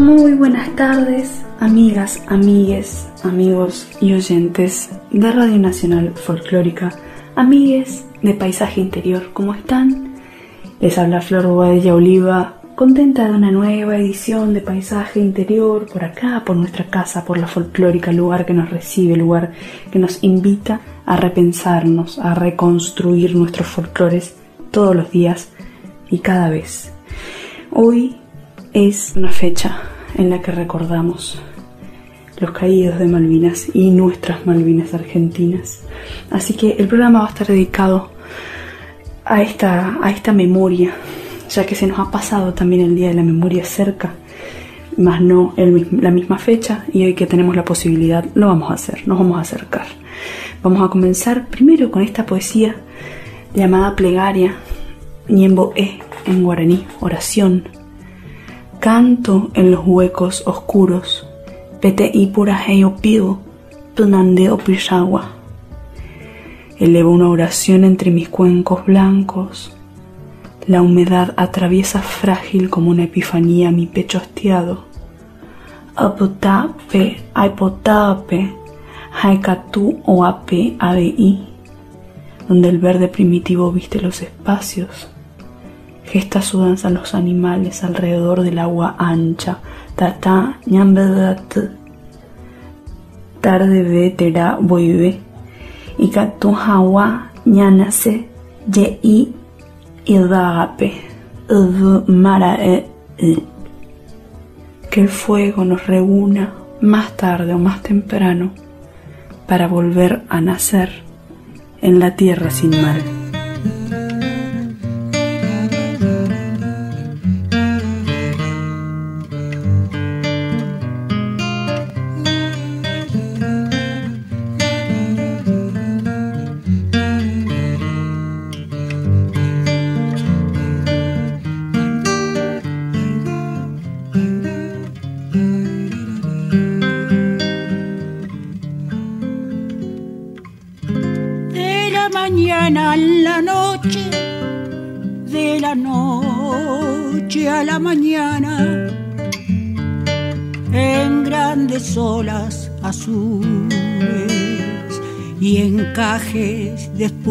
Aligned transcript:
Buenas 0.00 0.74
tardes, 0.76 1.42
amigas, 1.60 2.22
amigues, 2.26 3.06
amigos 3.22 3.86
y 4.00 4.14
oyentes 4.14 4.88
de 5.10 5.30
Radio 5.30 5.58
Nacional 5.58 6.14
Folclórica, 6.14 6.90
amigues 7.36 8.06
de 8.22 8.32
Paisaje 8.32 8.80
Interior, 8.80 9.30
¿cómo 9.34 9.52
están? 9.52 10.14
Les 10.80 10.96
habla 10.96 11.20
Flor 11.20 11.46
Bobadilla 11.46 11.94
Oliva, 11.94 12.62
contenta 12.74 13.26
de 13.26 13.34
una 13.34 13.50
nueva 13.50 13.98
edición 13.98 14.54
de 14.54 14.62
Paisaje 14.62 15.20
Interior 15.20 15.84
por 15.92 16.02
acá, 16.02 16.42
por 16.46 16.56
nuestra 16.56 16.86
casa, 16.86 17.26
por 17.26 17.36
la 17.36 17.46
folclórica, 17.46 18.10
lugar 18.10 18.46
que 18.46 18.54
nos 18.54 18.70
recibe, 18.70 19.16
lugar 19.16 19.52
que 19.92 19.98
nos 19.98 20.24
invita 20.24 20.80
a 21.04 21.16
repensarnos, 21.16 22.18
a 22.18 22.34
reconstruir 22.34 23.36
nuestros 23.36 23.66
folclores 23.68 24.36
todos 24.70 24.96
los 24.96 25.10
días 25.10 25.50
y 26.08 26.20
cada 26.20 26.48
vez. 26.48 26.90
Hoy 27.72 28.19
es 28.72 29.14
una 29.16 29.30
fecha 29.30 29.82
en 30.16 30.30
la 30.30 30.40
que 30.40 30.52
recordamos 30.52 31.40
los 32.38 32.50
caídos 32.52 32.98
de 32.98 33.06
Malvinas 33.06 33.66
y 33.74 33.90
nuestras 33.90 34.46
Malvinas 34.46 34.94
argentinas. 34.94 35.82
Así 36.30 36.54
que 36.54 36.72
el 36.78 36.88
programa 36.88 37.20
va 37.20 37.26
a 37.26 37.30
estar 37.30 37.46
dedicado 37.46 38.10
a 39.24 39.42
esta, 39.42 39.98
a 40.00 40.10
esta 40.10 40.32
memoria, 40.32 40.92
ya 41.48 41.66
que 41.66 41.74
se 41.74 41.86
nos 41.86 41.98
ha 41.98 42.10
pasado 42.10 42.54
también 42.54 42.82
el 42.82 42.94
Día 42.94 43.08
de 43.08 43.14
la 43.14 43.22
Memoria 43.22 43.64
cerca, 43.64 44.14
más 44.96 45.20
no 45.20 45.54
la 45.56 46.10
misma 46.10 46.38
fecha, 46.38 46.84
y 46.92 47.04
hoy 47.04 47.14
que 47.14 47.26
tenemos 47.26 47.56
la 47.56 47.64
posibilidad 47.64 48.24
lo 48.34 48.48
vamos 48.48 48.70
a 48.70 48.74
hacer, 48.74 49.06
nos 49.06 49.18
vamos 49.18 49.38
a 49.38 49.42
acercar. 49.42 49.86
Vamos 50.62 50.82
a 50.82 50.88
comenzar 50.90 51.48
primero 51.48 51.90
con 51.90 52.02
esta 52.02 52.26
poesía 52.26 52.76
llamada 53.54 53.96
Plegaria, 53.96 54.54
Niembo 55.28 55.72
E 55.76 56.00
en 56.26 56.42
guaraní, 56.42 56.86
oración, 57.00 57.79
Canto 58.80 59.50
en 59.52 59.70
los 59.70 59.82
huecos 59.84 60.42
oscuros, 60.46 61.26
pete 61.82 62.10
y 62.14 62.28
pura 62.28 62.64
heyo 62.66 62.96
pido, 62.96 63.38
tunandeo 63.92 64.56
pishagua. 64.56 65.32
Elevo 66.78 67.10
una 67.10 67.28
oración 67.28 67.84
entre 67.84 68.10
mis 68.10 68.30
cuencos 68.30 68.86
blancos. 68.86 69.76
La 70.66 70.80
humedad 70.80 71.34
atraviesa 71.36 72.00
frágil 72.00 72.70
como 72.70 72.90
una 72.90 73.02
epifanía 73.02 73.70
mi 73.70 73.84
pecho 73.84 74.16
hastiado. 74.16 74.86
Apotape, 75.94 77.20
aipotape, 77.34 78.54
haikatu 79.12 80.00
o 80.06 80.24
ape 80.24 80.78
donde 82.48 82.70
el 82.70 82.78
verde 82.78 83.08
primitivo 83.08 83.70
viste 83.72 84.00
los 84.00 84.22
espacios 84.22 85.10
Gesta 86.10 86.42
su 86.42 86.58
danza 86.58 86.90
los 86.90 87.14
animales 87.14 87.84
alrededor 87.84 88.42
del 88.42 88.58
agua 88.58 88.96
ancha. 88.98 89.58
Tata 89.94 90.58
ñambedat. 90.66 91.56
Tarde 93.40 93.82
vetera 93.84 94.58
boive. 94.60 95.20
Y 95.98 96.08
katu 96.10 96.52
hawa 96.52 97.30
ñanase 97.44 98.26
ye 98.66 98.98
i 99.04 99.32
idagape. 100.04 100.92
mara 102.08 102.58
Que 104.90 105.00
el 105.00 105.08
fuego 105.08 105.64
nos 105.64 105.86
reúna 105.86 106.54
más 106.80 107.16
tarde 107.16 107.54
o 107.54 107.58
más 107.58 107.82
temprano 107.82 108.50
para 109.46 109.68
volver 109.68 110.22
a 110.28 110.40
nacer 110.40 110.90
en 111.80 112.00
la 112.00 112.16
tierra 112.16 112.50
sin 112.50 112.70
mal. 112.70 113.00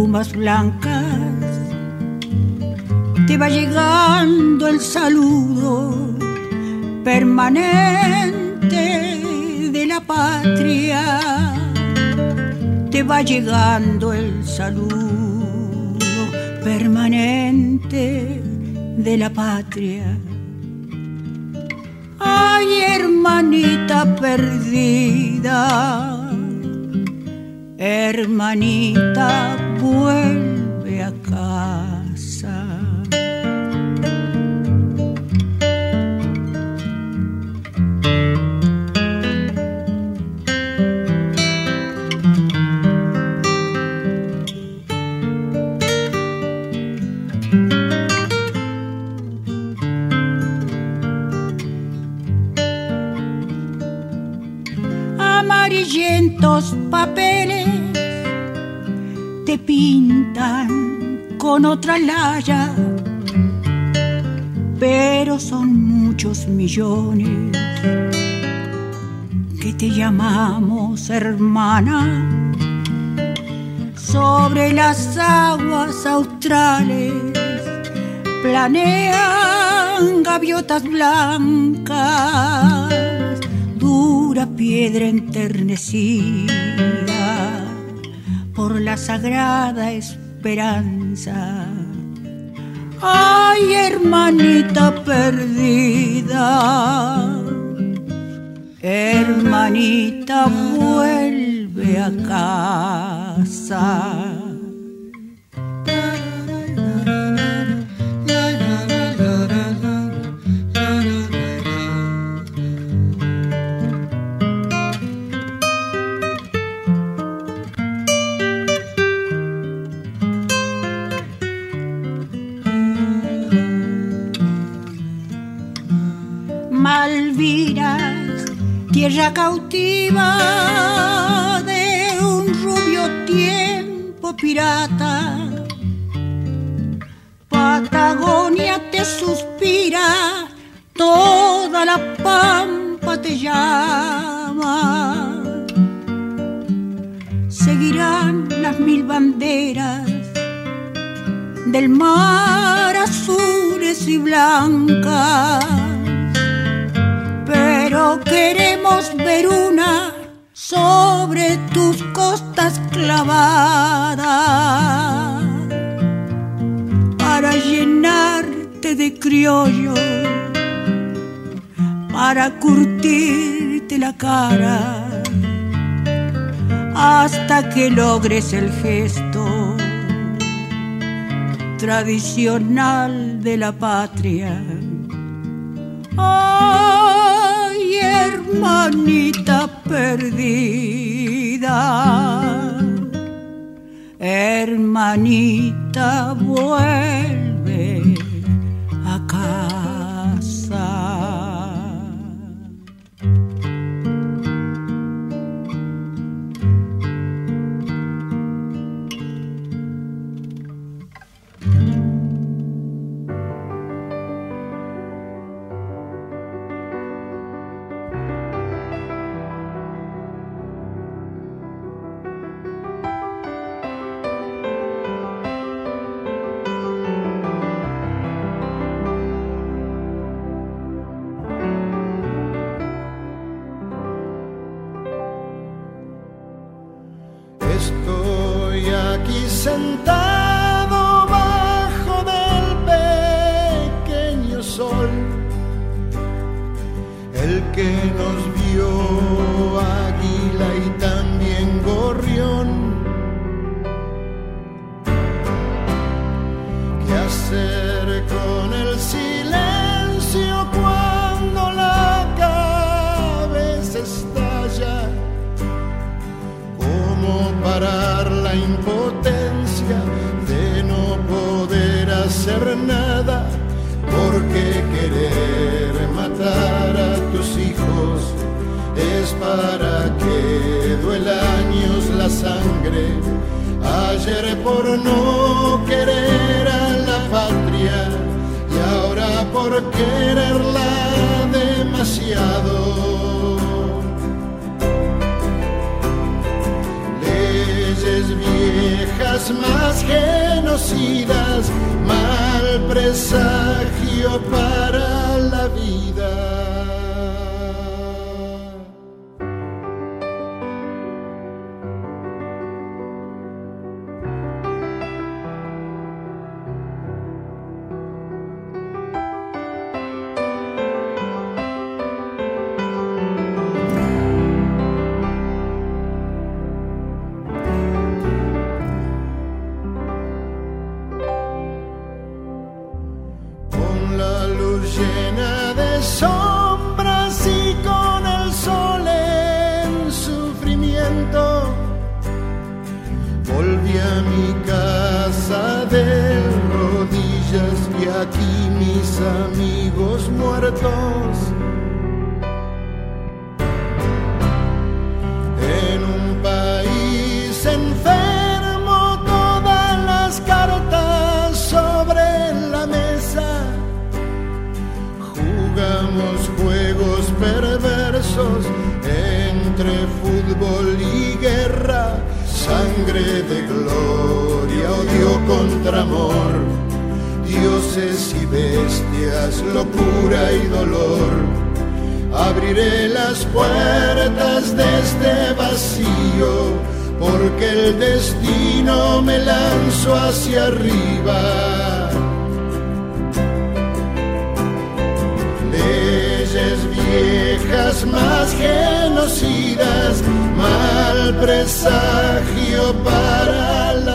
Espumas 0.09 0.34
blancas, 0.34 1.46
te 3.28 3.38
va 3.38 3.47
llegando 3.47 4.68
el 4.68 4.80
saludo 4.80 6.18
permanente 7.03 8.80
de 9.72 9.86
la 9.86 10.02
patria, 10.02 11.53
te 12.90 13.03
va 13.03 13.22
llegando 13.22 14.12
el 14.12 14.44
saludo 14.44 14.98
permanente 16.64 18.42
de 18.98 19.18
la 19.18 19.30
patria. 19.30 20.18
Ay, 22.19 22.66
hermanita 22.81 24.16
perdida 24.16 26.00
hermanita, 27.80 29.56
vuelve 29.79 31.01
a 31.01 31.12
casa. 31.29 32.79
Amarillentos 55.18 56.75
papeles 56.91 57.59
pintan 59.69 61.38
con 61.38 61.63
otra 61.63 62.00
laya, 62.00 62.74
pero 64.80 65.39
son 65.39 65.88
muchos 65.88 66.48
millones 66.48 67.56
que 69.62 69.74
te 69.77 69.92
llamamos 69.92 71.12
hermana. 71.12 72.25
Sobre 73.95 74.74
las 74.74 75.16
aguas 75.19 76.04
australes 76.07 77.13
planean 78.42 80.24
gaviotas 80.24 80.81
blancas, 80.81 82.00
dura 83.77 84.48
piedra 84.48 85.06
enternecida 85.06 87.49
por 88.59 88.75
la 88.81 88.97
sagrada 88.97 89.94
esperanza. 89.94 91.65
Ay, 93.01 93.73
hermanita 93.73 94.94
perdida, 95.06 96.45
hermanita 98.81 100.47
vuelve 100.75 102.01
a 102.01 102.11
casa. 102.27 104.29
Tierra 128.91 129.33
cautiva 129.33 130.27
de 131.65 132.18
un 132.21 132.47
rubio 132.63 133.25
tiempo 133.25 134.36
pirata. 134.36 135.38
Patagonia 137.47 138.89
te 138.91 139.06
suspira, 139.06 140.47
toda 140.94 141.86
la 141.86 142.00
pampa 142.24 143.21
te 143.21 143.38
llama. 143.38 144.75
Seguirán 147.47 148.47
las 148.62 148.80
mil 148.80 149.03
banderas 149.03 150.07
del 151.68 151.89
mar 151.89 152.95
azules 152.95 154.07
y 154.07 154.18
blancas 154.18 155.88
pero 157.89 158.19
queremos 158.19 159.18
ver 159.18 159.47
una 159.47 160.13
sobre 160.53 161.57
tus 161.74 162.03
costas 162.13 162.80
clavadas 162.91 164.27
para 167.18 167.56
llenarte 167.56 168.94
de 168.94 169.18
criollo, 169.18 169.95
para 172.12 172.59
curtirte 172.59 173.97
la 173.97 174.15
cara 174.15 175.09
hasta 176.94 177.69
que 177.69 177.89
logres 177.89 178.53
el 178.53 178.71
gesto 178.83 179.75
tradicional 181.80 183.42
de 183.42 183.57
la 183.57 183.71
patria 183.71 184.62
hermanita 188.30 189.68
perdida, 189.88 190.38
hermanita 194.20 196.10
vuelve 196.34 197.49
Estoy 237.80 238.84
aquí 238.90 239.42
sentado 239.48 241.26
bajo 241.28 242.24
del 242.34 242.66
pequeño 244.04 244.62
sol, 244.62 245.10
el 247.34 247.64
que 247.76 247.92
nos 248.20 248.38
vio 248.60 249.80
águila 249.80 250.68
y 250.86 250.90
también 251.00 251.81
gorrión, 251.86 252.68
que 257.06 257.14
hacer 257.14 258.26
con 258.28 258.74
el 258.74 259.00
cielo. 259.00 259.29
la 267.80 268.54
impotencia 268.56 270.00
de 270.48 270.84
no 270.84 271.18
poder 271.28 272.10
hacer 272.10 272.76
nada, 272.76 273.48
porque 274.04 274.84
querer 274.94 276.10
matar 276.14 276.98
a 276.98 277.16
tus 277.31 277.58
hijos 277.58 278.34
es 278.98 279.30
para 279.34 280.14
que 280.18 280.98
duela 281.02 281.40
años 281.60 282.10
la 282.18 282.30
sangre. 282.30 283.08
Ayer 284.12 284.62
por 284.62 284.86
no 285.00 285.81
querer 285.86 286.68
a 286.68 286.90
la 286.98 287.20
patria 287.31 288.10
y 288.74 288.94
ahora 288.94 289.46
por 289.54 289.72
quererla 289.92 291.48
demasiado. 291.54 293.29
más 299.51 300.04
genocidas, 300.04 301.69
mal 302.07 302.86
presagio 302.88 304.42
para 304.50 305.38
la 305.38 305.68
vida. 305.68 306.69
aquí 348.21 348.69
mis 348.78 349.19
amigos 349.44 350.30
muertos. 350.30 351.38
En 355.61 356.04
un 356.04 356.42
país 356.44 357.66
enfermo 357.66 359.19
todas 359.26 360.06
las 360.06 360.42
cartas 360.42 361.57
sobre 361.57 362.54
la 362.71 362.85
mesa. 362.85 363.47
Jugamos 365.33 366.38
juegos 366.57 367.23
perversos 367.40 368.66
entre 369.06 370.07
fútbol 370.21 370.97
y 370.99 371.38
guerra. 371.38 372.18
Sangre 372.45 373.44
de 373.44 373.61
gloria, 373.68 374.92
odio 374.92 375.31
contra 375.47 376.02
amor 376.02 376.69
dioses 377.49 378.35
y 378.41 378.45
bestias, 378.45 379.61
locura 379.73 380.51
y 380.51 380.68
dolor. 380.68 381.31
Abriré 382.33 383.09
las 383.09 383.44
puertas 383.45 384.75
de 384.77 384.87
este 384.99 385.53
vacío, 385.57 386.53
porque 387.19 387.69
el 387.71 387.99
destino 387.99 389.21
me 389.21 389.39
lanzó 389.39 390.15
hacia 390.15 390.68
arriba. 390.68 391.41
Leyes 395.71 396.79
viejas 396.97 398.06
más 398.06 398.53
genocidas, 398.53 400.23
mal 400.56 401.35
presagio 401.41 402.94
para 403.03 403.94
la 403.94 404.08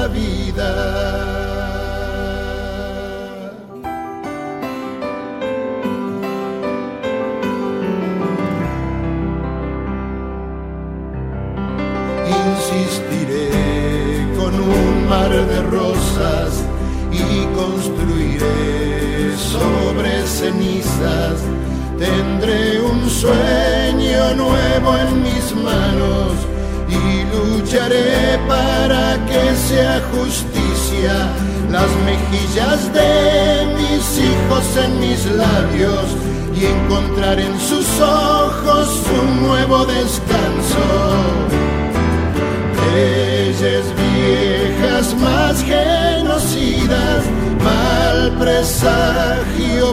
nuevo 24.81 24.97
en 24.97 25.23
mis 25.23 25.55
manos 25.55 26.33
y 26.89 27.25
lucharé 27.33 28.39
para 28.49 29.25
que 29.27 29.55
sea 29.55 30.03
justicia 30.13 31.15
las 31.71 31.91
mejillas 32.05 32.93
de 32.93 33.67
mis 33.77 34.19
hijos 34.19 34.65
en 34.85 34.99
mis 34.99 35.27
labios 35.27 36.07
y 36.57 36.67
encontrar 36.67 37.39
en 37.39 37.59
sus 37.61 37.87
ojos 38.01 38.89
un 39.23 39.47
nuevo 39.47 39.85
descanso. 39.85 40.85
Leyes 42.93 43.85
viejas 44.03 45.15
más 45.21 45.63
genocidas, 45.63 47.25
mal 47.63 48.37
presagio 48.41 49.84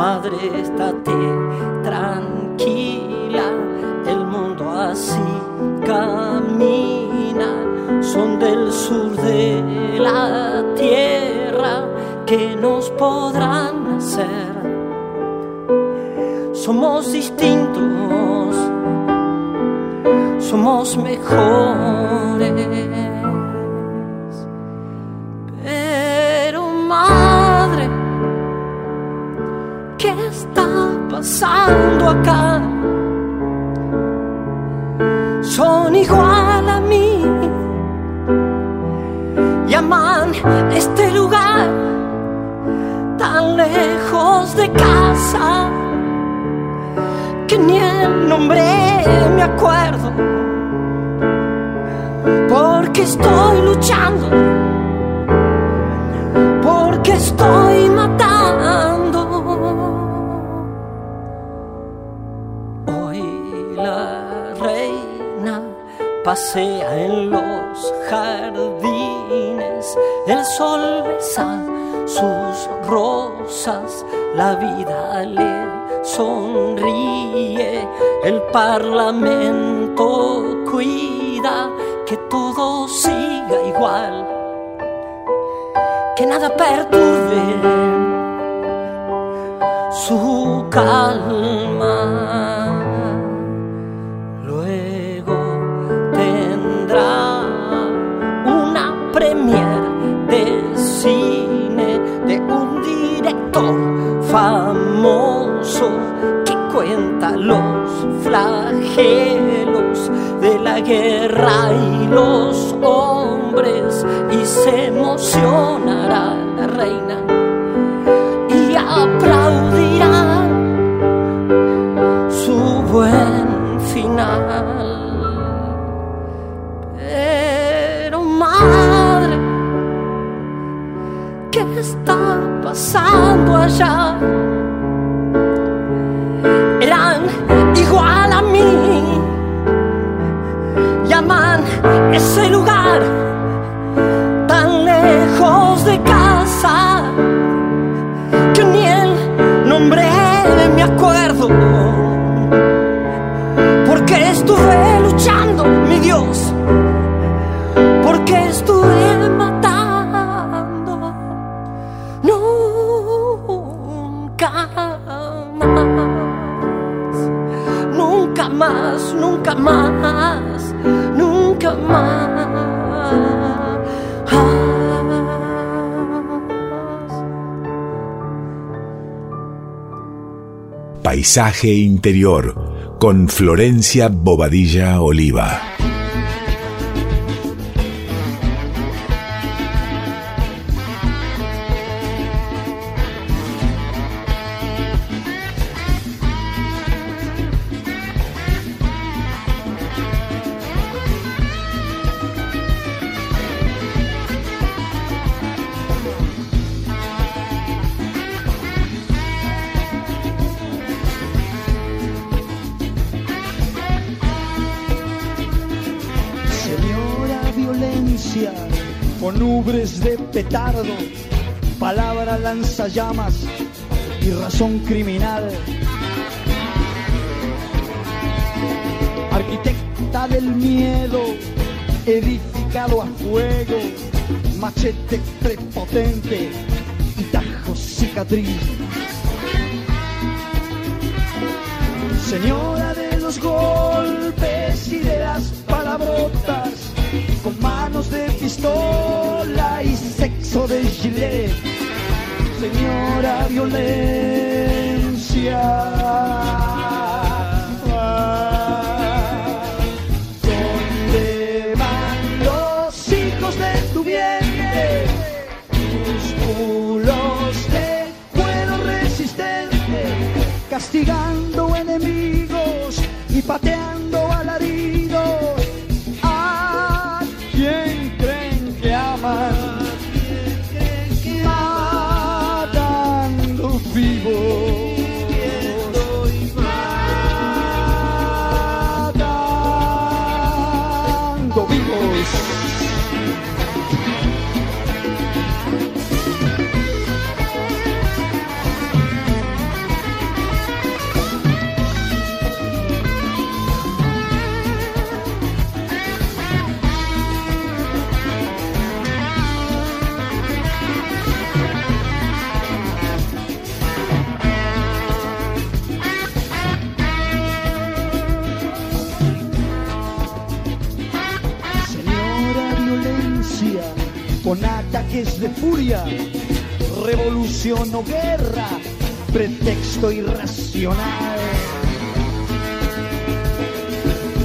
Madre, 0.00 0.38
estate 0.62 1.12
tranquila, 1.84 3.52
el 4.06 4.24
mundo 4.24 4.70
así 4.70 5.20
camina, 5.84 7.52
son 8.00 8.38
del 8.38 8.72
sur 8.72 9.14
de 9.16 9.98
la 9.98 10.64
tierra 10.74 11.84
que 12.24 12.56
nos 12.56 12.88
podrán 12.92 13.98
hacer. 13.98 14.54
Somos 16.54 17.12
distintos, 17.12 18.56
somos 20.38 20.96
mejores. 20.96 23.09
¿Qué 30.00 30.14
está 30.28 30.66
pasando 31.10 32.08
acá? 32.08 32.62
Son 35.42 35.94
igual 35.94 36.68
a 36.70 36.80
mí. 36.80 37.22
Llaman 39.68 40.32
este 40.72 41.10
lugar 41.10 41.68
tan 43.18 43.58
lejos 43.58 44.56
de 44.56 44.72
casa 44.72 45.68
que 47.46 47.58
ni 47.58 47.76
el 47.76 48.26
nombre 48.26 48.64
me 49.36 49.42
acuerdo. 49.42 50.12
Porque 52.48 53.02
estoy 53.02 53.62
luchando, 53.66 54.30
porque 56.62 57.12
estoy 57.12 57.90
matando 57.90 58.19
pasea 66.30 66.88
en 66.96 67.28
los 67.28 67.92
jardines, 68.08 69.98
el 70.28 70.44
sol 70.44 71.02
besa 71.02 71.58
sus 72.06 72.68
rosas, 72.86 74.06
la 74.36 74.54
vida 74.54 75.24
le 75.24 75.66
sonríe, 76.04 77.84
el 78.22 78.40
parlamento 78.52 80.06
cuida 80.70 81.68
que 82.06 82.16
todo 82.30 82.86
siga 82.86 83.60
igual, 83.66 84.24
que 86.14 86.26
nada 86.26 86.48
perturbe 86.56 87.42
su 90.06 90.64
calma. 90.70 92.59
famoso 104.30 105.90
que 106.44 106.54
cuenta 106.72 107.36
los 107.36 108.06
flagelos 108.22 110.10
de 110.40 110.58
la 110.58 110.80
guerra 110.80 111.72
y 111.72 112.06
los 112.06 112.74
hombres 112.82 114.06
y 114.30 114.44
se 114.44 114.86
emocionará 114.86 116.34
la 116.56 116.66
reina 116.66 117.16
y 118.48 118.76
aplaudirá 118.76 120.48
su 122.28 122.54
buen 122.92 123.80
final. 123.92 124.86
Pero 126.96 128.22
madre, 128.22 129.38
¿qué 131.50 131.80
está 131.80 132.38
pasando 132.62 133.56
allá? 133.56 134.09
nunca 169.54 169.90
más, 169.90 170.74
nunca 171.16 171.74
más. 171.74 172.30
Paisaje 181.02 181.72
interior 181.72 182.54
con 183.00 183.28
Florencia 183.28 184.08
Bobadilla 184.08 185.00
Oliva. 185.00 185.69
Llamas 222.92 223.34
y 224.20 224.30
razón 224.30 224.80
criminal. 224.80 225.48
Arquitecta 229.30 230.28
del 230.28 230.44
miedo, 230.54 231.20
edificado 232.06 233.02
a 233.02 233.06
fuego, 233.06 233.78
machete 234.58 235.20
prepotente 235.40 236.50
y 237.18 237.22
tajo 237.24 237.74
cicatriz. 237.76 238.58
Señora 242.28 242.94
de 242.94 243.09
los 243.30 243.38
golpes 243.38 244.88
y 244.92 244.98
de 244.98 245.20
las 245.20 245.42
palabrotas, 245.68 246.92
con 247.44 247.60
manos 247.60 248.10
de 248.10 248.28
pistola 248.32 249.84
y 249.84 249.94
sexo 249.94 250.66
de 250.66 250.82
gilet 250.82 251.52
señora 252.58 253.46
violencia. 253.48 253.70
¿Dónde 260.42 261.74
van 261.78 262.44
los 262.44 263.12
hijos 263.12 263.54
de 263.58 263.72
tu 263.92 264.02
vientre? 264.02 265.04
Músculos 266.02 267.54
de 267.70 268.12
cuero 268.34 268.76
resistente, 268.84 270.02
enemigos 270.68 271.49
y 273.58 274.09
de 325.08 325.48
furia, 325.48 326.04
revolución 327.04 327.92
o 327.94 328.02
guerra, 328.04 328.68
pretexto 329.32 330.12
irracional. 330.12 331.38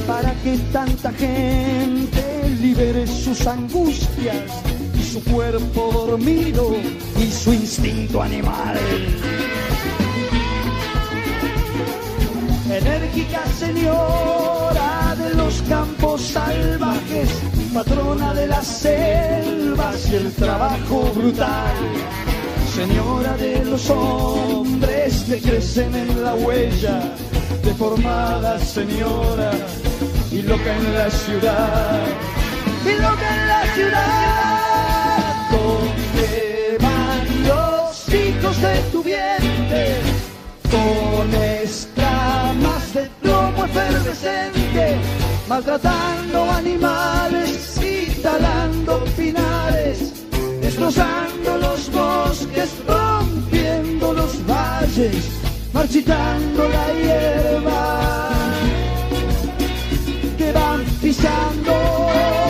Para 0.07 0.33
que 0.35 0.57
tanta 0.71 1.11
gente 1.11 2.49
libere 2.61 3.05
sus 3.05 3.45
angustias 3.45 4.49
y 4.97 5.03
su 5.03 5.21
cuerpo 5.25 5.91
dormido 6.07 6.73
y 7.19 7.31
su 7.31 7.53
instinto 7.53 8.21
animal. 8.21 8.79
Enérgica 12.71 13.45
señora 13.59 15.15
de 15.17 15.33
los 15.35 15.61
campos 15.63 16.21
salvajes, 16.21 17.29
patrona 17.75 18.33
de 18.33 18.47
las 18.47 18.65
selvas 18.65 20.09
y 20.09 20.15
el 20.15 20.33
trabajo 20.33 21.11
brutal. 21.13 21.75
Señora 22.73 23.35
de 23.35 23.65
los 23.65 23.89
hombres 23.89 25.25
que 25.27 25.41
crecen 25.41 25.93
en 25.93 26.23
la 26.23 26.35
huella, 26.35 27.13
deformada 27.65 28.57
señora 28.59 29.51
y 30.31 30.41
loca 30.43 30.73
en 30.73 30.93
la 30.93 31.09
ciudad. 31.09 31.99
Y 32.85 32.93
loca 33.01 33.27
en 33.35 33.47
la 33.53 33.63
ciudad, 33.75 35.35
donde 35.51 36.77
van 36.79 37.25
los 37.49 38.13
hijos 38.13 38.61
de 38.61 38.75
tu 38.93 39.03
vientre, 39.03 39.97
con 40.71 41.33
escamas 41.41 42.93
de 42.93 43.09
plomo 43.21 43.65
efervescente 43.65 45.24
maltratando 45.47 46.51
animales 46.51 47.79
y 47.81 48.21
talando 48.21 49.03
pinares, 49.15 50.13
destrozando 50.61 51.57
los 51.57 51.91
bosques, 51.91 52.69
rompiendo 52.87 54.13
los 54.13 54.45
valles, 54.47 55.29
marchitando 55.73 56.67
la 56.67 56.93
hierba 56.93 58.29
que 60.37 60.51
van 60.51 60.83
pisando. 61.01 62.44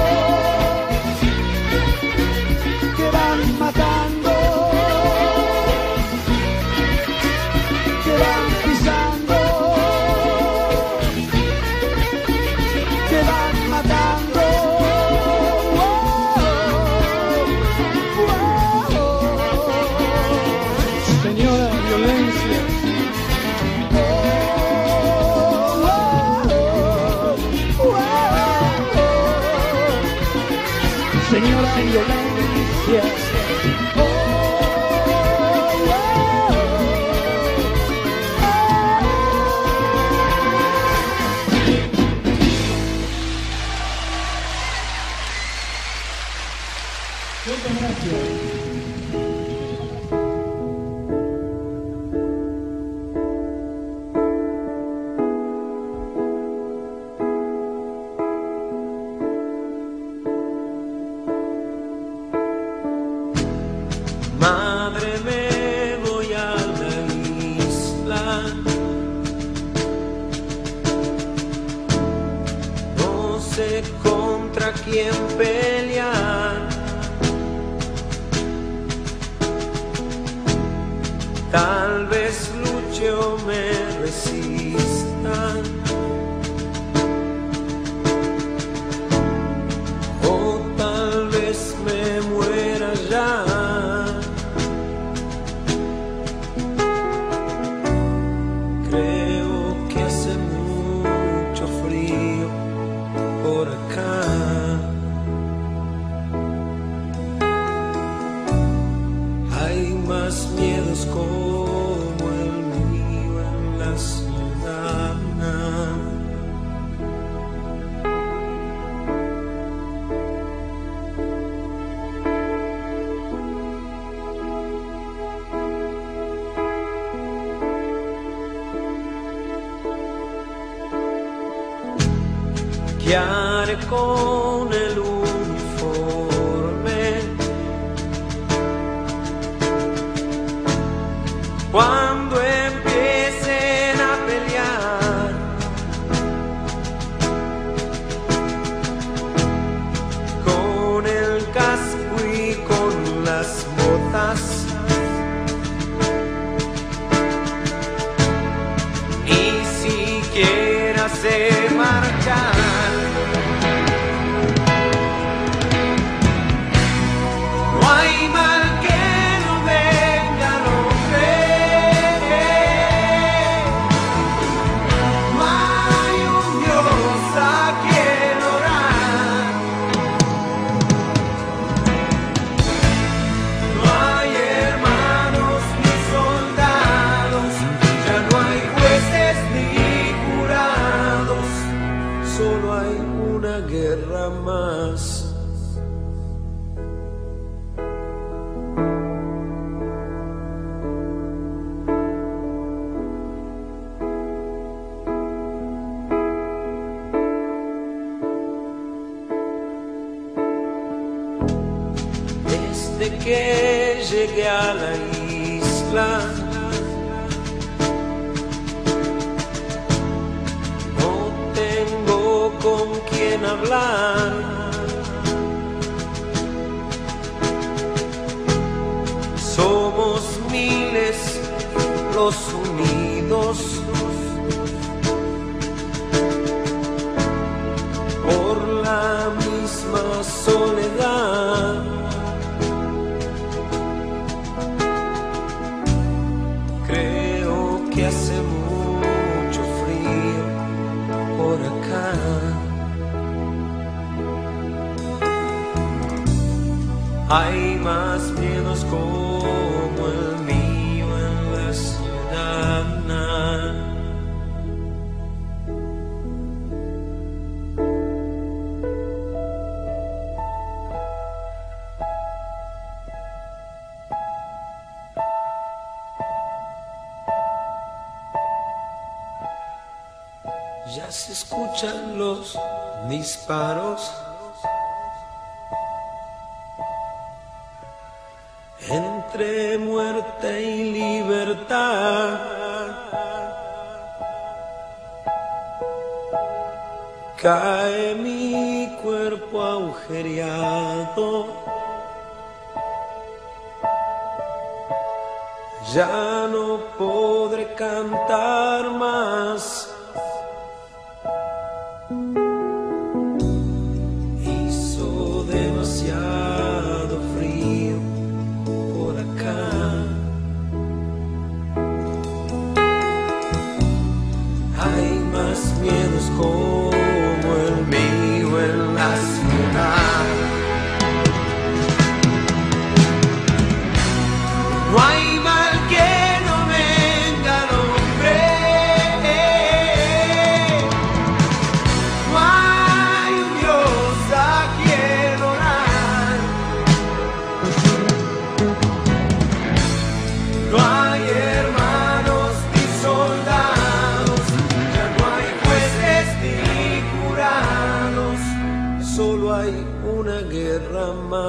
recordar. 133.75 134.34
Hay 257.37 257.75
más 257.83 258.31
miedos 258.39 258.85
como 258.85 260.07
el 260.07 260.45
mío. 260.45 260.64
Cae 297.45 298.15
mi 298.15 298.89
cuerpo 299.03 299.61
agujereado. 299.61 301.45
Ya 305.93 306.47
no 306.51 306.79
podré 306.97 307.75
cantar 307.75 308.89
más. 308.89 309.84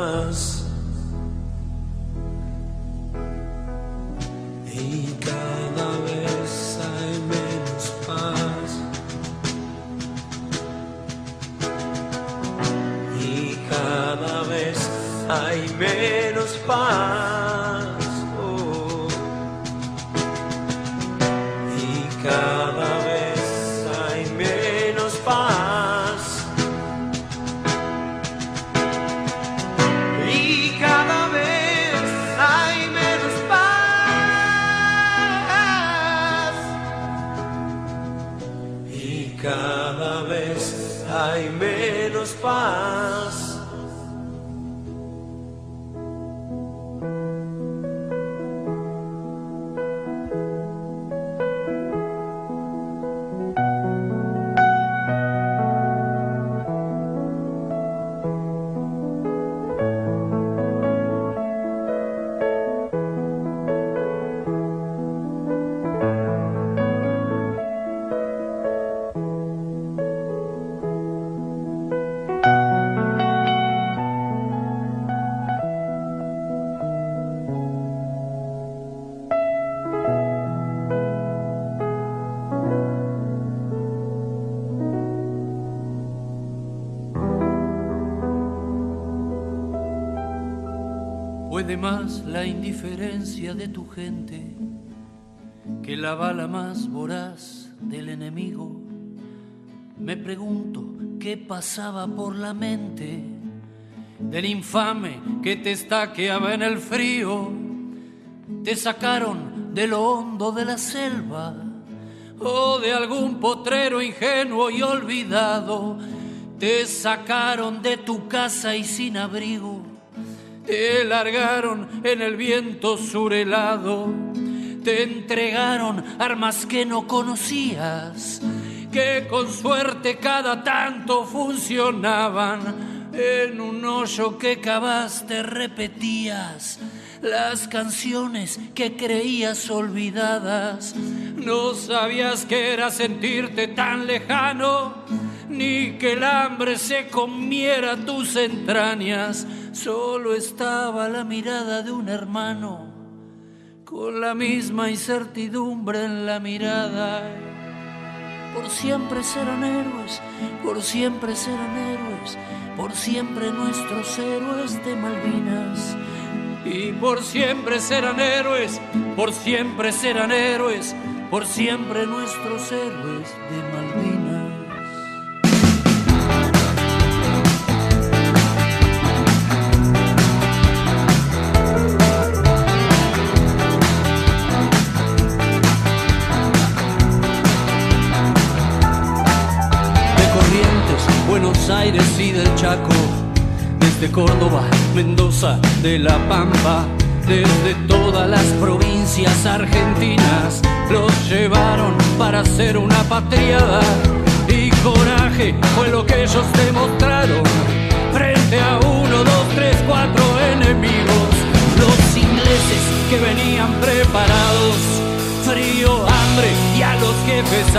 us. 0.07 0.76
Más 91.81 92.25
la 92.25 92.47
indiferencia 92.47 93.55
de 93.55 93.69
tu 93.69 93.87
gente 93.87 94.57
que 95.83 95.97
la 95.97 96.15
bala 96.15 96.49
más 96.49 96.89
voraz 96.89 97.69
del 97.81 98.09
enemigo. 98.09 98.81
Me 99.99 100.17
pregunto 100.17 100.85
qué 101.21 101.37
pasaba 101.37 102.07
por 102.07 102.35
la 102.35 102.55
mente 102.55 103.23
del 104.19 104.47
infame 104.47 105.21
que 105.43 105.57
te 105.57 105.73
estaqueaba 105.73 106.55
en 106.55 106.63
el 106.63 106.79
frío. 106.79 107.53
Te 108.65 108.75
sacaron 108.75 109.75
de 109.75 109.87
lo 109.87 110.03
hondo 110.03 110.53
de 110.53 110.65
la 110.65 110.79
selva 110.79 111.55
o 112.41 112.79
de 112.79 112.93
algún 112.93 113.39
potrero 113.39 114.01
ingenuo 114.01 114.71
y 114.71 114.81
olvidado. 114.81 115.99
Te 116.59 116.87
sacaron 116.87 117.83
de 117.83 117.99
tu 117.99 118.29
casa 118.29 118.75
y 118.75 118.85
sin 118.85 119.19
abrigo 119.19 119.76
te 120.67 121.05
largaron 121.05 122.01
en 122.05 122.21
el 122.21 122.37
viento 122.37 122.99
surelado, 122.99 124.13
te 124.85 125.03
entregaron 125.03 126.05
armas 126.19 126.67
que 126.67 126.85
no 126.85 127.07
conocías, 127.07 128.41
que 128.93 129.27
con 129.29 129.53
suerte 129.53 130.17
cada 130.19 130.63
tanto 130.63 131.25
funcionaban. 131.25 132.97
En 133.13 133.63
un 133.63 133.83
hoyo 133.83 134.37
que 134.37 134.61
cavaste 134.61 135.43
repetías 135.43 136.79
las 137.23 137.67
canciones 137.67 138.61
que 138.75 138.97
creías 138.97 139.71
olvidadas. 139.71 140.95
No 140.95 141.75
sabías 141.75 142.45
que 142.45 142.73
era 142.73 142.91
sentirte 142.91 143.69
tan 143.69 144.07
lejano, 144.07 145.05
ni 145.49 145.93
que 145.99 146.13
el 146.13 146.25
hambre 146.25 146.79
se 146.79 147.09
comiera 147.09 147.97
tus 147.97 148.37
entrañas 148.37 149.47
Solo 149.77 150.35
estaba 150.35 151.07
la 151.11 151.23
mirada 151.23 151.83
de 151.83 151.93
un 151.93 152.09
hermano, 152.09 152.95
con 153.85 154.23
la 154.23 154.35
misma 154.35 154.89
incertidumbre 154.89 156.03
en 156.03 156.25
la 156.25 156.41
mirada. 156.41 157.31
Por 158.55 158.71
siempre 158.71 159.23
serán 159.23 159.63
héroes, 159.63 160.23
por 160.65 160.83
siempre 160.83 161.37
serán 161.37 161.77
héroes, 161.77 162.39
por 162.75 162.93
siempre 162.93 163.53
nuestros 163.53 164.19
héroes 164.19 164.83
de 164.83 164.97
Malvinas. 164.97 165.95
Y 166.65 166.93
por 166.93 167.23
siempre 167.23 167.79
serán 167.79 168.19
héroes, 168.19 168.81
por 169.15 169.31
siempre 169.31 169.93
serán 169.93 170.33
héroes, 170.33 170.97
por 171.31 171.45
siempre 171.45 172.07
nuestros 172.07 172.73
héroes 172.73 173.29
de 173.51 173.63
Malvinas. 173.75 174.16
Aires 191.55 192.19
y 192.19 192.33
del 192.33 192.53
Chaco, 192.57 192.93
desde 193.79 194.11
Córdoba, 194.11 194.63
Mendoza, 194.97 195.61
de 195.81 195.99
La 195.99 196.19
Pampa, 196.29 196.85
desde 197.27 197.75
todas 197.87 198.29
las 198.29 198.45
provincias 198.61 199.47
argentinas, 199.47 200.61
los 200.91 201.13
llevaron 201.29 201.95
para 202.19 202.41
hacer 202.41 202.77
una 202.77 203.01
patriada 203.05 203.81
y 204.49 204.71
coraje 204.83 205.55
fue 205.77 205.89
lo 205.89 206.05
que 206.05 206.25
ellos 206.25 206.45
demostraron 206.65 207.43
frente 208.13 208.61
a 208.61 208.79
uno, 208.79 209.19
dos, 209.23 209.47
tres, 209.55 209.77
cuatro 209.87 210.25
enemigos, 210.53 211.31
los 211.79 212.17
ingleses 212.17 212.83
que 213.09 213.19
venían 213.21 213.73
preparados, 213.81 214.77
frío, 215.45 215.95
hambre 216.07 216.51
y 216.77 216.83
a 216.83 216.95
los 216.97 217.15
jefes 217.25 217.77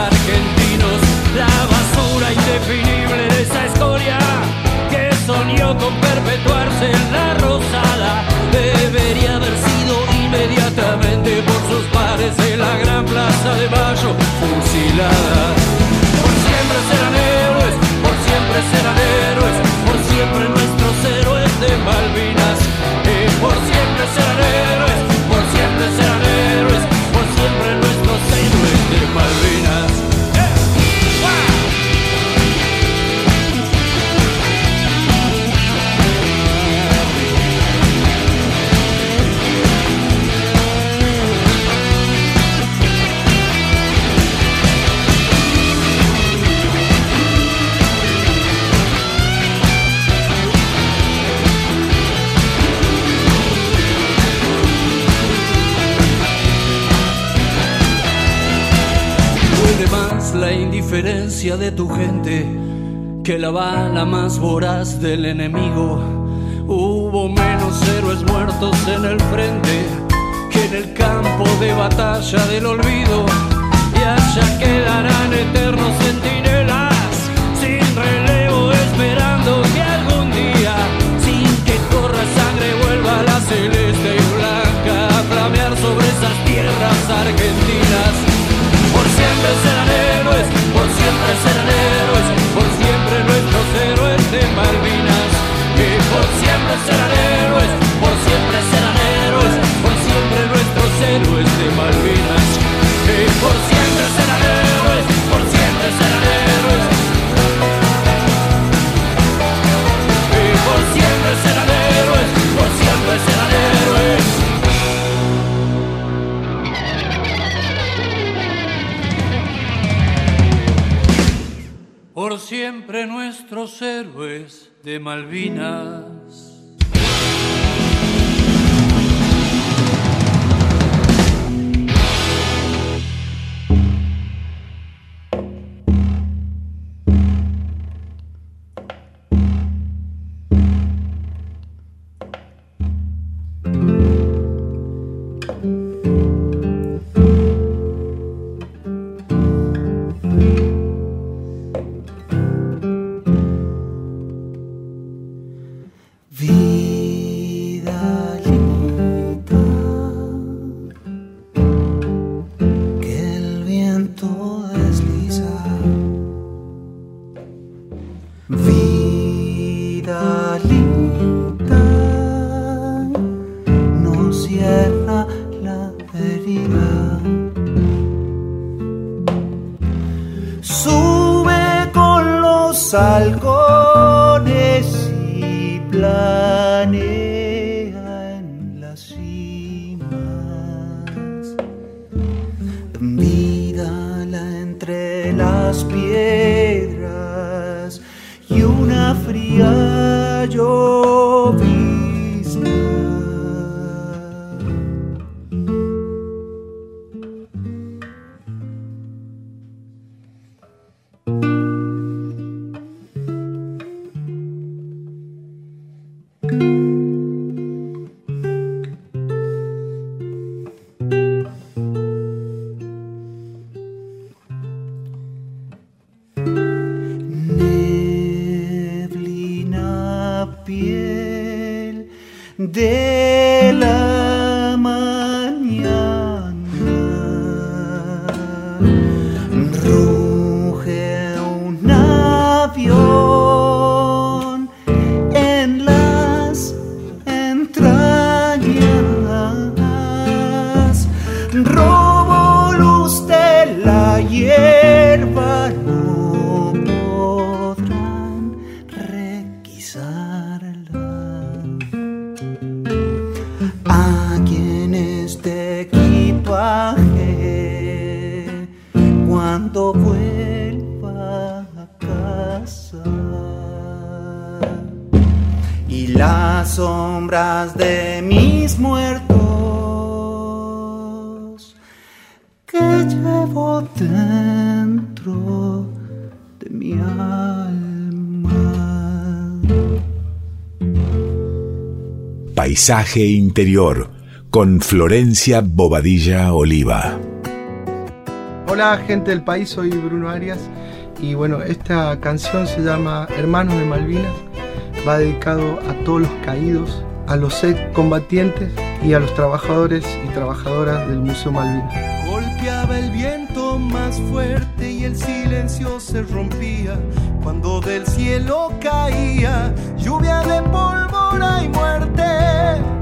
de 61.55 61.71
tu 61.71 61.87
gente 61.87 62.45
que 63.23 63.39
la 63.39 63.51
bala 63.51 64.03
más 64.03 64.37
voraz 64.37 64.99
del 64.99 65.23
enemigo. 65.23 65.97
Hubo 66.67 67.29
menos 67.29 67.87
héroes 67.87 68.21
muertos 68.23 68.75
en 68.89 69.05
el 69.05 69.19
frente 69.31 69.85
que 70.51 70.65
en 70.65 70.75
el 70.75 70.93
campo 70.93 71.45
de 71.61 71.73
batalla 71.73 72.45
del 72.47 72.65
olvido. 72.65 73.25
Y 73.95 74.03
allá 74.03 74.59
quedarán 74.59 75.31
eternos 75.31 75.93
centinelas 76.03 76.95
sin 77.61 77.95
relevo 77.95 78.73
esperando 78.73 79.61
que 79.73 79.81
algún 79.81 80.31
día, 80.31 80.75
sin 81.23 81.47
que 81.63 81.77
corra 81.89 82.23
sangre, 82.35 82.73
vuelva 82.83 83.23
la 83.23 83.39
celeste 83.39 84.17
y 84.17 84.35
blanca 84.35 85.07
a 85.17 85.23
flamear 85.23 85.77
sobre 85.77 86.07
esas 86.09 86.45
tierras 86.45 87.09
argentinas 87.09 88.37
siempre 89.17 89.49
serán 89.63 89.76
de 94.31 94.41
Malvinas. 94.55 95.31
Y 95.77 95.89
por 96.11 96.25
siempre 96.41 96.75
serán 96.85 97.11
héroes, 97.11 97.71
por 98.01 98.15
siempre 98.25 98.59
serán 98.71 98.97
héroes, 99.23 99.53
por 99.83 99.95
siempre 100.05 100.39
nuestros 100.53 100.91
héroes 101.11 101.49
de 101.59 101.67
Malvinas. 101.79 102.47
Y 103.07 103.23
por 103.41 103.55
siempre 103.69 104.05
serán 104.17 104.41
héroes, 104.41 104.66
de 124.87 125.01
Malvinas. 125.01 126.16
Paisaje 292.77 293.25
Interior 293.25 294.11
con 294.51 294.81
Florencia 294.81 295.61
Bobadilla 295.65 296.53
Oliva. 296.53 297.19
Hola 298.67 299.01
gente 299.07 299.31
del 299.31 299.41
país, 299.41 299.69
soy 299.69 299.89
Bruno 299.89 300.29
Arias 300.29 300.59
y 301.19 301.33
bueno, 301.33 301.63
esta 301.63 302.19
canción 302.19 302.67
se 302.67 302.81
llama 302.81 303.27
Hermanos 303.35 303.79
de 303.79 303.83
Malvinas, 303.83 304.31
va 305.07 305.17
dedicado 305.17 305.79
a 305.89 305.93
todos 306.05 306.21
los 306.21 306.31
caídos, 306.45 307.03
a 307.25 307.35
los 307.35 307.65
combatientes 307.93 308.71
y 309.03 309.13
a 309.13 309.19
los 309.21 309.33
trabajadores 309.33 310.05
y 310.23 310.27
trabajadoras 310.33 311.09
del 311.09 311.21
Museo 311.21 311.51
Malvinas. 311.51 312.29
Golpeaba 312.29 312.99
el 312.99 313.09
viento 313.09 313.79
más 313.79 314.21
fuerte 314.29 314.91
y 314.91 315.03
el 315.05 315.17
silencio 315.17 315.99
se 315.99 316.21
rompía 316.21 316.99
cuando 317.43 317.79
del 317.79 318.05
cielo 318.07 318.71
caía 318.81 319.73
lluvia 319.97 320.39
de 320.41 320.61
pólvora 320.63 321.63
y 321.63 321.69
muerte. 321.69 322.96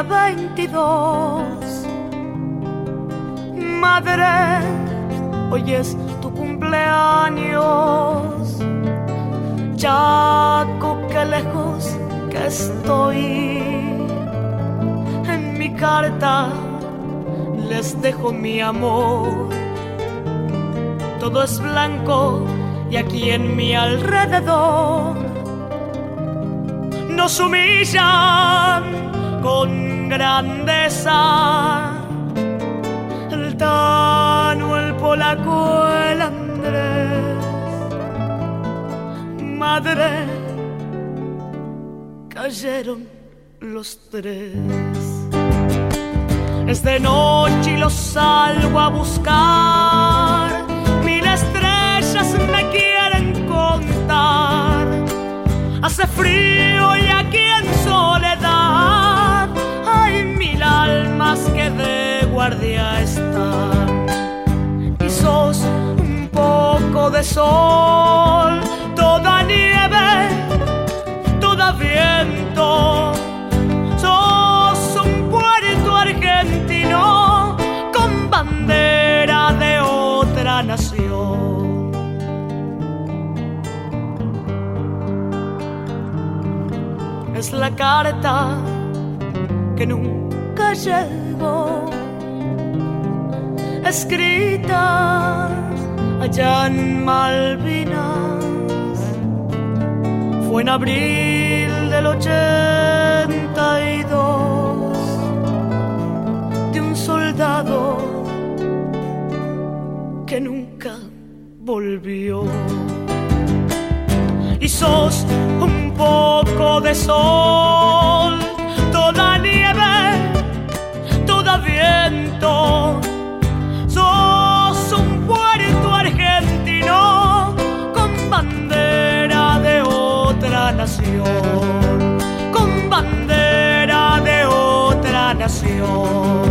día 0.00 0.02
22. 0.02 1.86
Madre, 3.80 4.24
hoy 5.50 5.74
es 5.74 5.96
tu 6.20 6.32
cumpleaños. 6.32 8.58
Chaco, 9.76 10.98
qué 11.10 11.24
lejos 11.24 11.96
que 12.30 12.46
estoy. 12.46 13.58
En 15.26 15.58
mi 15.58 15.74
carta 15.74 16.48
les 17.68 18.00
dejo 18.00 18.32
mi 18.32 18.60
amor. 18.60 19.48
Todo 21.18 21.42
es 21.42 21.58
blanco 21.60 22.46
y 22.90 22.96
aquí 22.96 23.30
en 23.30 23.56
mi 23.56 23.74
alrededor 23.74 25.16
nos 27.08 27.38
humillan 27.38 29.00
con 29.42 29.89
grandeza. 30.10 31.92
El 33.30 33.56
Tano, 33.56 34.76
el 34.76 34.94
polaco, 34.96 35.86
el 36.10 36.20
Andrés. 36.20 37.44
Madre, 39.62 40.10
cayeron 42.28 43.08
los 43.60 43.88
tres. 44.10 44.52
Es 46.66 46.82
de 46.82 47.00
noche 47.00 47.72
y 47.74 47.76
los 47.76 47.92
salgo 47.92 48.80
a 48.80 48.88
buscar. 48.88 50.50
Mil 51.04 51.24
estrellas 51.26 52.28
me 52.52 52.62
quieren 52.70 53.46
contar 53.46 54.86
hace 55.82 56.06
frío 56.06 56.96
y 56.96 57.06
aquí 57.08 57.44
en 57.58 57.69
almas 61.30 61.50
que 61.54 61.70
de 61.70 62.26
guardia 62.32 63.00
están. 63.00 64.06
Y 65.04 65.10
sos 65.10 65.60
un 65.60 66.28
poco 66.32 67.10
de 67.10 67.22
sol, 67.22 68.60
toda 68.96 69.42
nieve, 69.42 70.28
toda 71.40 71.72
viento. 71.72 73.12
Sos 73.96 75.04
un 75.04 75.30
puerto 75.30 75.96
argentino 75.96 77.56
con 77.92 78.30
bandera 78.30 79.52
de 79.52 79.80
otra 79.80 80.62
nación. 80.62 81.10
es 87.34 87.52
la 87.54 87.74
carta 87.74 88.58
que 89.74 89.86
nunca 89.86 90.29
llegó, 90.74 91.84
escrita 93.84 95.48
allá 96.20 96.66
en 96.66 97.04
Malvinas. 97.04 98.44
Fue 100.48 100.62
en 100.62 100.68
abril 100.68 101.90
del 101.90 102.06
82 102.06 104.96
de 106.72 106.80
un 106.80 106.96
soldado 106.96 107.98
que 110.26 110.40
nunca 110.40 110.96
volvió. 111.60 112.44
Y 114.60 114.68
sos 114.68 115.24
un 115.60 115.92
poco 115.96 116.80
de 116.80 116.94
sol, 116.94 118.49
otra 135.82 136.49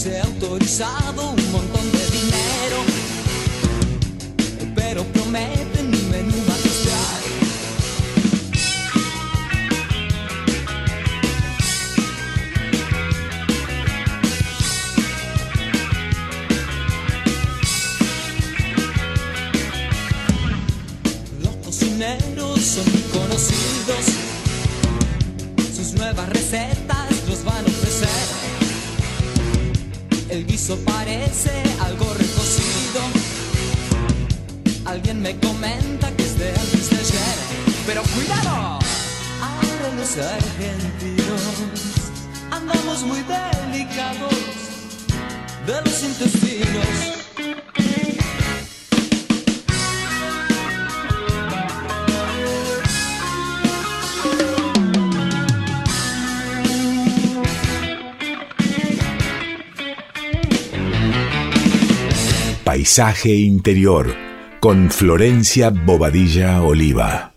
se 0.00 0.18
autorizado 0.18 1.32
un 1.32 1.52
montón 1.52 1.92
de 1.92 2.06
dinero, 2.10 2.78
pero 4.74 5.04
prometen 5.04 5.99
Parece 30.76 31.50
algo 31.80 32.14
recocido. 32.14 33.00
Alguien 34.84 35.20
me 35.20 35.36
comenta 35.40 36.14
que 36.16 36.22
es 36.22 36.38
de 36.38 36.50
Elvis 36.50 36.90
pero 37.86 38.02
cuidado. 38.14 38.78
Ahora 39.42 39.94
los 39.96 40.16
argentinos 40.16 41.40
andamos 42.52 43.02
muy 43.02 43.18
delicados 43.22 44.32
de 45.66 45.82
los 45.82 46.02
intestinos. 46.04 47.19
Paisaje 62.80 63.34
Interior 63.34 64.16
con 64.58 64.90
Florencia 64.90 65.68
Bobadilla 65.68 66.62
Oliva. 66.62 67.29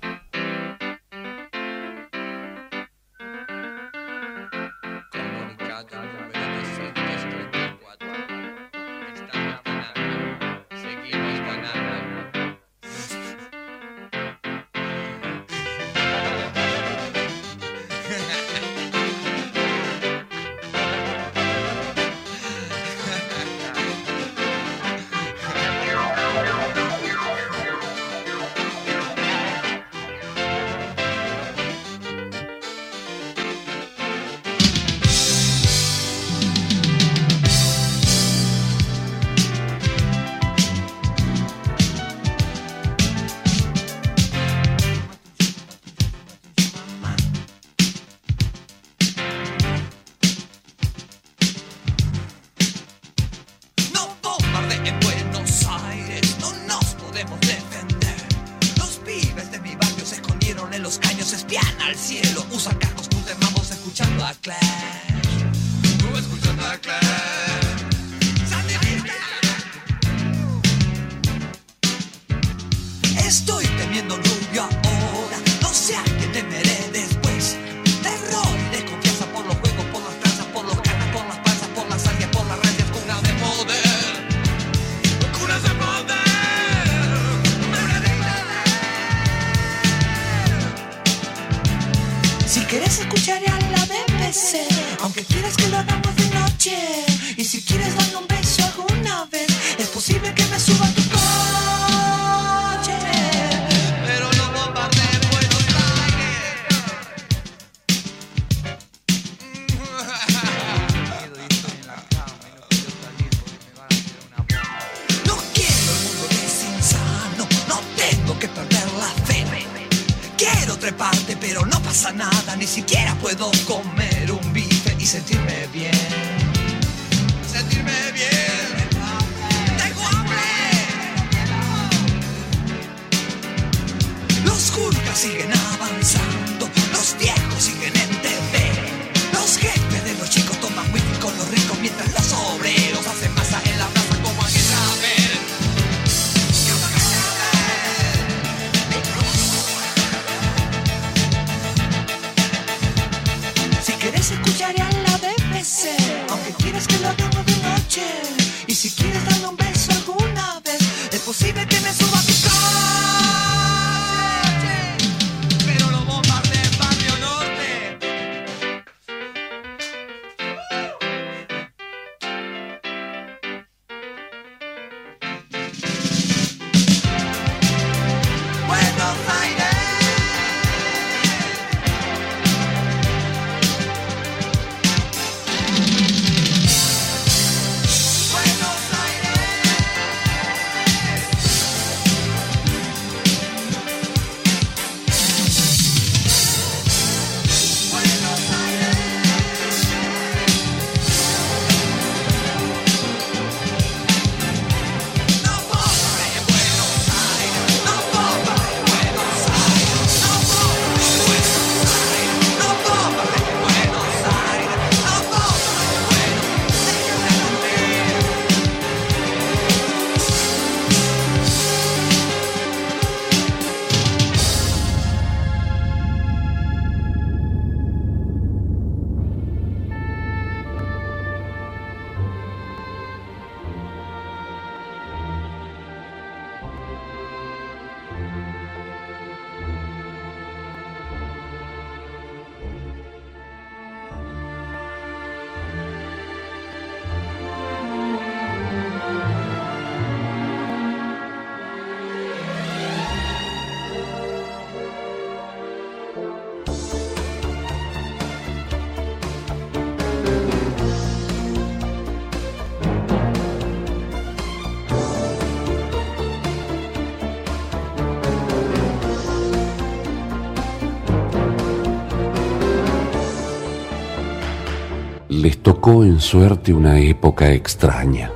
En 275.85 276.21
suerte 276.21 276.73
una 276.73 276.97
época 276.99 277.51
extraña. 277.51 278.31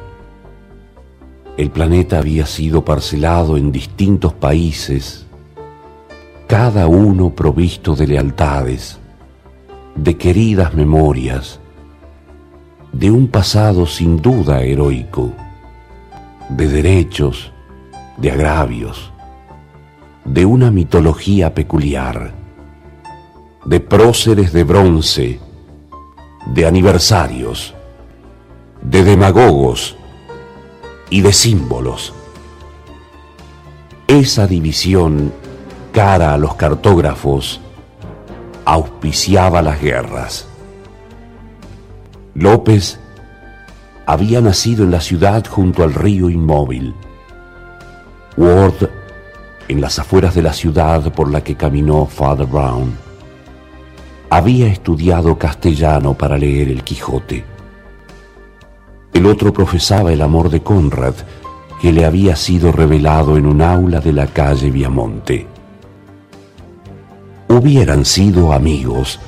El 1.55 1.71
planeta 1.71 2.19
había 2.19 2.45
sido 2.45 2.83
parcelado 2.83 3.55
en 3.55 3.71
distintos 3.71 4.33
países, 4.33 5.25
cada 6.45 6.87
uno 6.87 7.29
provisto 7.29 7.95
de 7.95 8.07
lealtades, 8.07 8.99
de 9.95 10.17
queridas 10.17 10.73
memorias, 10.73 11.61
de 12.91 13.11
un 13.11 13.29
pasado 13.29 13.85
sin 13.85 14.21
duda 14.21 14.61
heroico, 14.61 15.31
de 16.49 16.67
derechos, 16.67 17.53
de 18.17 18.31
agravios, 18.31 19.13
de 20.25 20.45
una 20.45 20.69
mitología 20.69 21.53
peculiar, 21.53 22.33
de 23.65 23.79
próceres 23.79 24.51
de 24.51 24.63
bronce, 24.65 25.46
de 26.53 26.65
aniversarios, 26.65 27.73
de 28.81 29.03
demagogos 29.03 29.95
y 31.09 31.21
de 31.21 31.33
símbolos. 31.33 32.13
Esa 34.07 34.47
división 34.47 35.33
cara 35.91 36.33
a 36.33 36.37
los 36.37 36.55
cartógrafos 36.55 37.59
auspiciaba 38.65 39.61
las 39.61 39.81
guerras. 39.81 40.47
López 42.33 42.99
había 44.05 44.41
nacido 44.41 44.83
en 44.83 44.91
la 44.91 45.01
ciudad 45.01 45.45
junto 45.47 45.83
al 45.83 45.93
río 45.93 46.29
inmóvil. 46.29 46.93
Ward 48.37 48.89
en 49.67 49.81
las 49.81 49.99
afueras 49.99 50.35
de 50.35 50.43
la 50.43 50.53
ciudad 50.53 51.11
por 51.13 51.29
la 51.29 51.43
que 51.43 51.55
caminó 51.55 52.05
Father 52.05 52.45
Brown. 52.45 53.06
Había 54.29 54.67
estudiado 54.67 55.37
castellano 55.37 56.13
para 56.13 56.37
leer 56.37 56.67
el 56.67 56.83
Quijote. 56.83 57.45
El 59.13 59.25
otro 59.25 59.53
profesaba 59.53 60.11
el 60.11 60.21
amor 60.21 60.49
de 60.49 60.61
Conrad, 60.61 61.13
que 61.81 61.93
le 61.93 62.05
había 62.05 62.35
sido 62.35 62.73
revelado 62.73 63.37
en 63.37 63.45
un 63.45 63.61
aula 63.61 64.01
de 64.01 64.11
la 64.11 64.27
calle 64.27 64.69
Viamonte. 64.69 65.47
Hubieran 67.47 68.03
sido 68.03 68.51
amigos, 68.51 69.19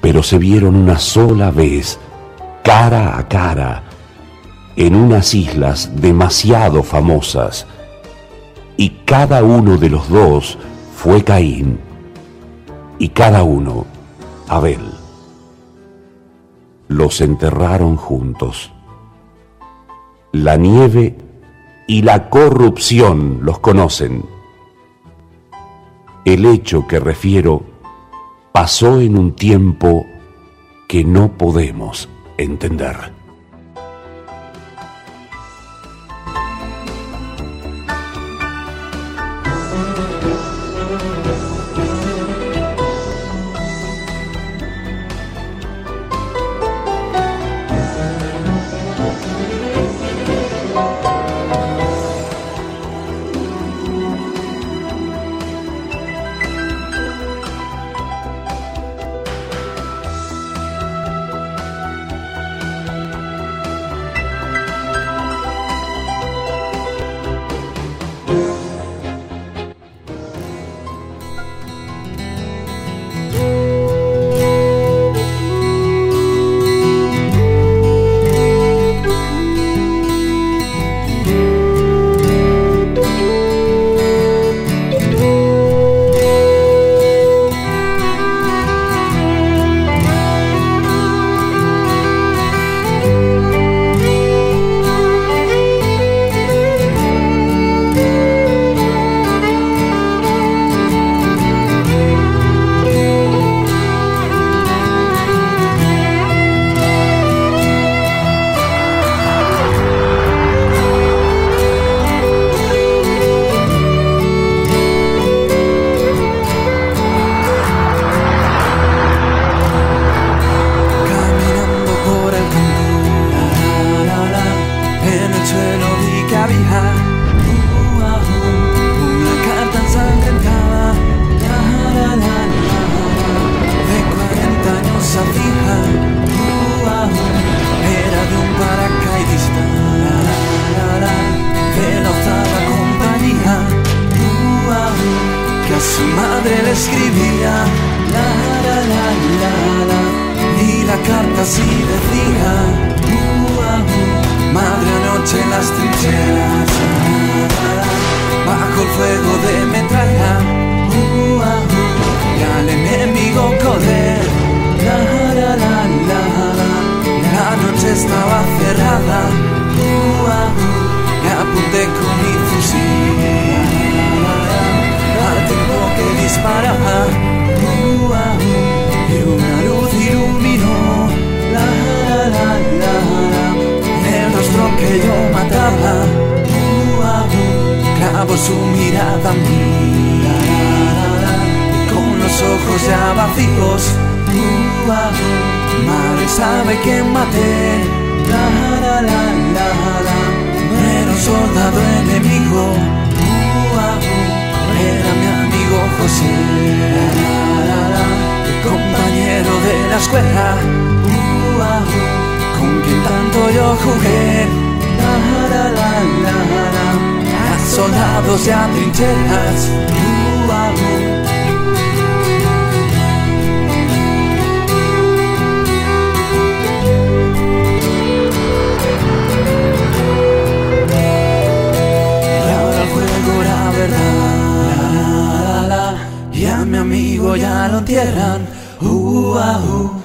pero 0.00 0.24
se 0.24 0.38
vieron 0.38 0.74
una 0.74 0.98
sola 0.98 1.52
vez, 1.52 2.00
cara 2.64 3.16
a 3.16 3.28
cara, 3.28 3.84
en 4.74 4.96
unas 4.96 5.34
islas 5.34 5.92
demasiado 5.94 6.82
famosas, 6.82 7.66
y 8.76 8.90
cada 9.04 9.44
uno 9.44 9.76
de 9.76 9.90
los 9.90 10.08
dos 10.08 10.58
fue 10.96 11.22
Caín, 11.22 11.78
y 13.02 13.08
cada 13.08 13.42
uno 13.42 13.84
Abel. 14.46 14.78
Los 16.86 17.20
enterraron 17.20 17.96
juntos. 17.96 18.70
La 20.30 20.56
nieve 20.56 21.18
y 21.88 22.02
la 22.02 22.30
corrupción 22.30 23.40
los 23.42 23.58
conocen. 23.58 24.24
El 26.24 26.46
hecho 26.46 26.86
que 26.86 27.00
refiero 27.00 27.64
pasó 28.52 29.00
en 29.00 29.18
un 29.18 29.32
tiempo 29.32 30.06
que 30.86 31.02
no 31.02 31.32
podemos 31.32 32.08
entender. 32.36 33.21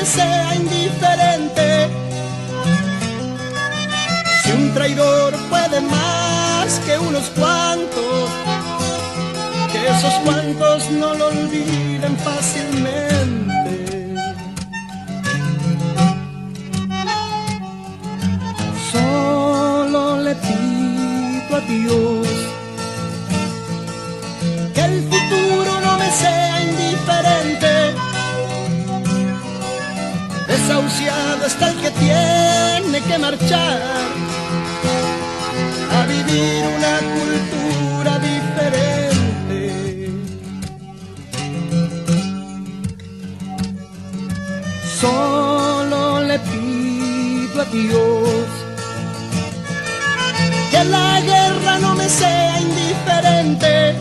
sea 0.05 0.55
indiferente. 0.55 1.89
Si 4.43 4.51
un 4.51 4.73
traidor 4.73 5.33
puede 5.49 5.81
más 5.81 6.79
que 6.85 6.97
unos 6.97 7.29
cuantos, 7.29 8.29
que 9.71 9.87
esos 9.87 10.13
cuantos 10.25 10.89
no 10.91 11.13
lo 11.13 11.27
olviden 11.27 12.17
fácilmente. 12.17 14.15
Solo 18.91 20.21
le 20.21 20.35
pido 20.35 21.57
a 21.57 21.61
Dios 21.61 22.30
hasta 31.51 31.69
el 31.69 31.75
que 31.81 31.91
tiene 31.91 33.01
que 33.01 33.17
marchar 33.17 33.81
a 35.97 36.05
vivir 36.05 36.63
una 36.77 36.95
cultura 37.17 38.13
diferente. 38.29 39.59
Solo 45.01 46.21
le 46.21 46.39
pido 46.39 47.61
a 47.61 47.65
Dios 47.65 48.45
que 50.71 50.83
la 50.85 51.21
guerra 51.31 51.79
no 51.79 51.95
me 51.95 52.07
sea 52.07 52.61
indiferente 52.61 54.00